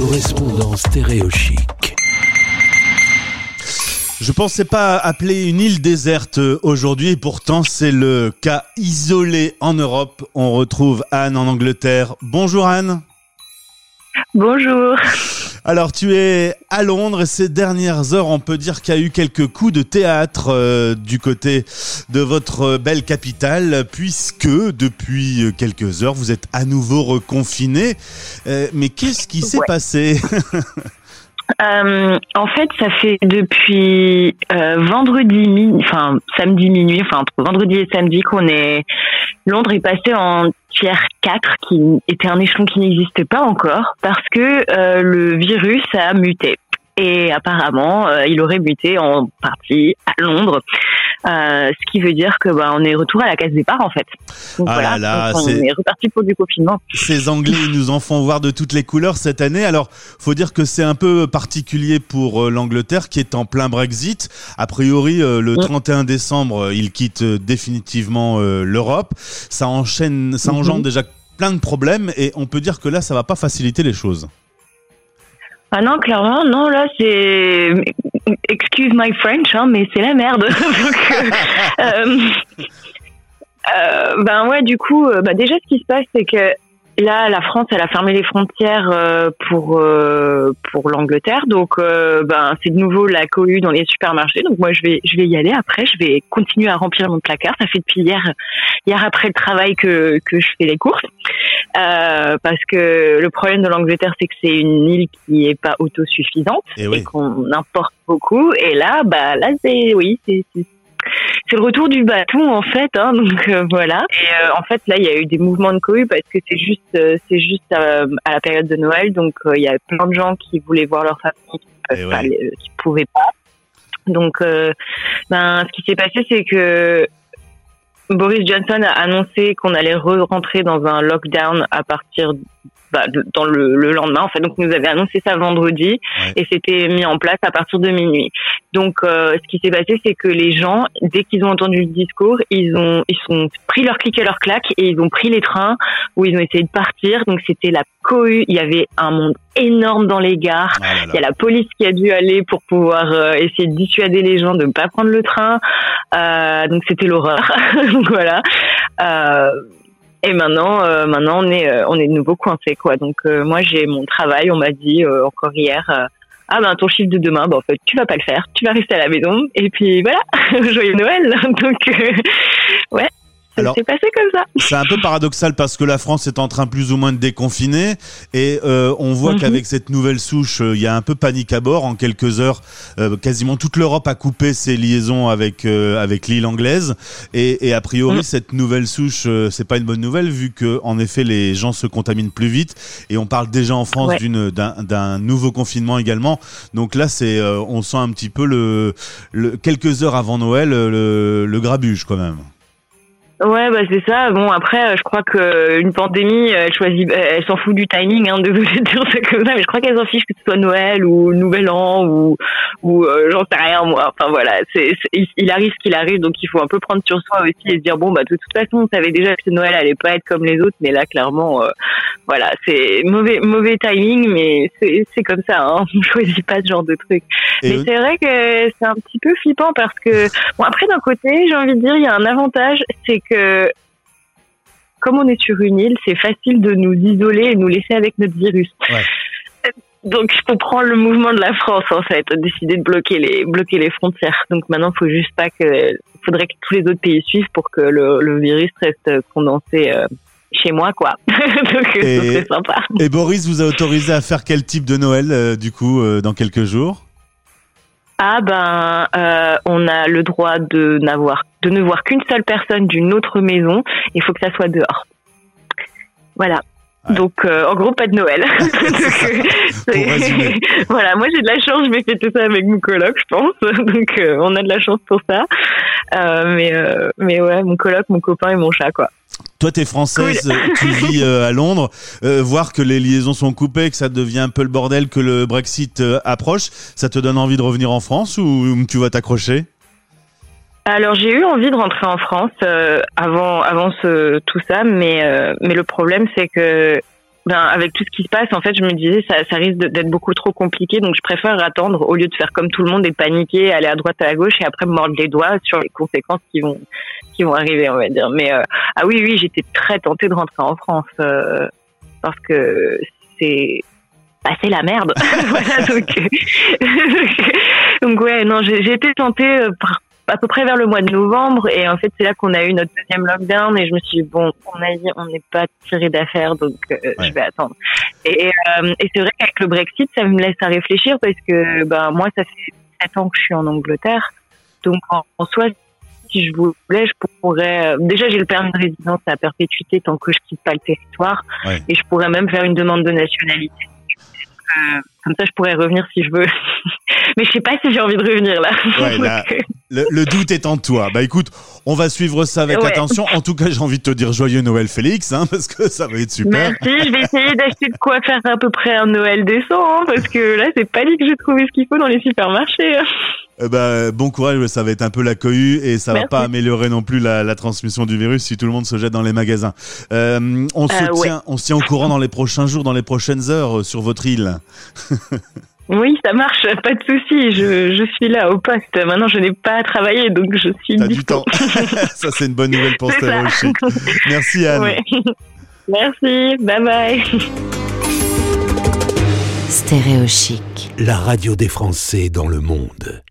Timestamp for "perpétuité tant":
339.36-340.16